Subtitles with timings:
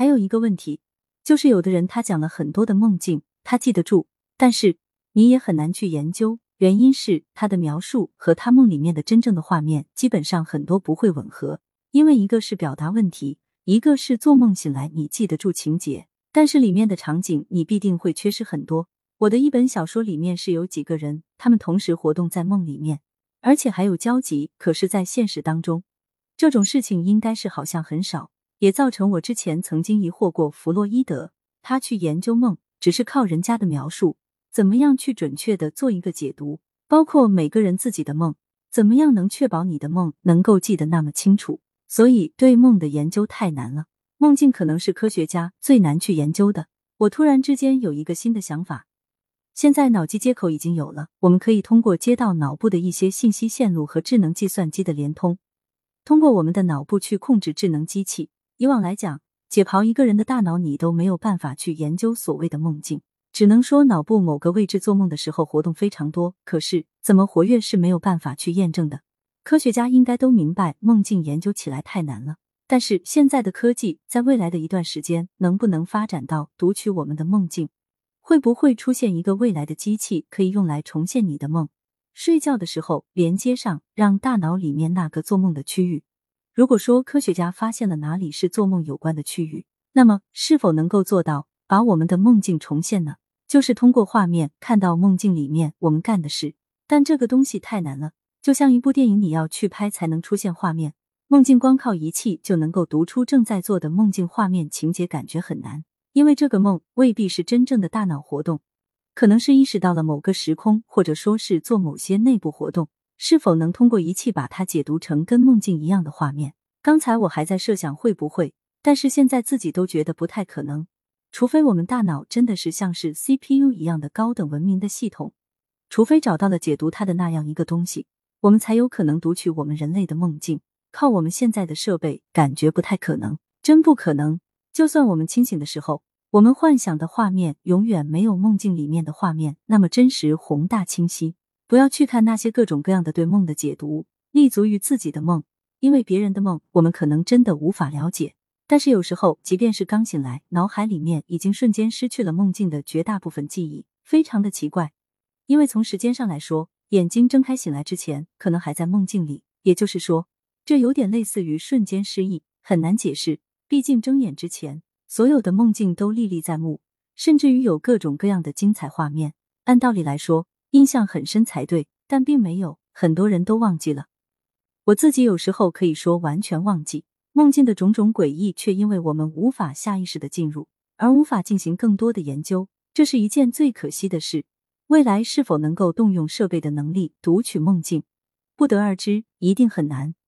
[0.00, 0.80] 还有一个问题，
[1.22, 4.06] 就是有的人他讲了很多的梦境，他记得住，
[4.38, 4.78] 但是
[5.12, 11.60] 你也很难去研究，原因是他的描述和他梦里面的真正的画面基本上很多不会吻合，
[11.90, 13.36] 因为一个是表达问题，
[13.66, 18.88] 一个是做梦醒来你记得住情节，但是里面的场景你必定会缺失很多。
[19.18, 23.00] 我的一本小说里面是有几个人，他们同时活动在梦里面，
[23.42, 24.50] 而且还有交集。
[24.56, 25.84] 可是，在现实当中，
[26.38, 28.30] 这种事情应该是好像很少，
[28.60, 31.32] 也造成我之前曾经疑惑过弗洛伊德，
[31.62, 34.18] 他去研究梦，只是靠人家的描述，
[34.52, 36.60] 怎么样去准确的做一个解读？
[36.86, 38.34] 包括每个人自己的梦，
[38.70, 41.60] 怎么样能确保你的梦能够记得那么清楚？
[41.88, 43.86] 所以，对梦的研究太难了。
[44.18, 46.66] 梦境可能是科学家最难去研究的。
[46.98, 48.86] 我突然之间有一个新的想法。
[49.54, 55.38] 现在脑机接口已经有了，我们可以通过接到脑部的一些信息线路和智能计算机的联通，
[56.04, 58.28] 通过我们的脑部去控制智能机器。
[58.60, 63.00] 以往来讲，解剖一个人的大脑，你都没有办法去研究所谓的梦境，
[63.32, 69.00] 只能说脑部某个位置做梦的时候活动非常多，可是怎么活跃是没有办法去验证的。
[69.42, 72.36] 科学家应该都明白，梦境研究起来太难了。
[72.66, 77.70] 但是现在的科技，在未来的一段时间，能不能发展到读取我们的梦境？
[78.20, 81.70] 会不会出现一个未来的机器，可以用来重现你的梦？
[82.12, 86.02] 睡觉的时候连接上，让大脑里面那个做梦的区域。
[86.60, 93.14] 如果说科学家发现了哪里是做梦有关的区域，那么是否能够做到把我们的梦境重现呢？
[93.48, 96.54] 就是通过画面看到梦境里面我们干的事。
[96.86, 100.92] 但这个东西太难了，就像一部电影，你要去拍才能出现画面，
[101.28, 105.84] 梦境光靠仪器就能够读出正在做的梦境画面情节，感觉很难。
[106.12, 108.60] 因为这个梦未必是真正的大脑活动，
[109.14, 112.90] 可能是意识到了某个时空，或者说是做某些内部活动。
[113.22, 116.54] 是否能通过仪器把它解读成跟梦境一样的画面？
[116.80, 120.86] 刚才我还在设想会不会，但是现在自己都觉得不太可能。
[121.30, 125.34] 除非我们大脑真的是像是 CPU 一样的高等文明的系统，
[125.90, 128.06] 除非找到了解读它的那样一个东西，
[128.40, 130.62] 我们才有可能读取我们人类的梦境。
[130.90, 134.40] 靠我们现在的设备，感觉不太可能，真不可能。
[134.72, 141.34] 就算我们清醒的时候，我们幻想的画面永远没有梦境里面的画面那么真实、宏大、清晰。
[141.70, 145.44] 不要去看那些各种各样的对梦的解读，立足于自己的梦，
[145.78, 148.34] 因为别人的梦我们可能真的无法了解。
[148.66, 154.90] 但是有时候，即便是刚醒来，脑海里面已经瞬间失去了梦境的绝大部分记忆，非常的奇怪。
[155.46, 160.26] 因为从时间上来说，眼睛睁开醒来之前，可能还在梦境里，也就是说，
[160.64, 163.38] 这有点类似于瞬间失忆，很难解释。
[163.68, 166.80] 毕竟睁眼之前，所有的梦境都历历在目，
[167.14, 169.34] 甚至于有各种各样的精彩画面。
[169.66, 174.06] 按道理来说，印象很深才对，但并没有，很多人都忘记了。
[174.84, 184.44] 我自己有时候可以说完全忘记梦境的种种诡异，却因为我们无法下意识的进入，而无法进行更多的研究，这是一件最可惜的事。
[184.86, 188.02] 未来是否能够动用设备的能力读取梦境，
[188.56, 190.14] 不得而知，一定很难。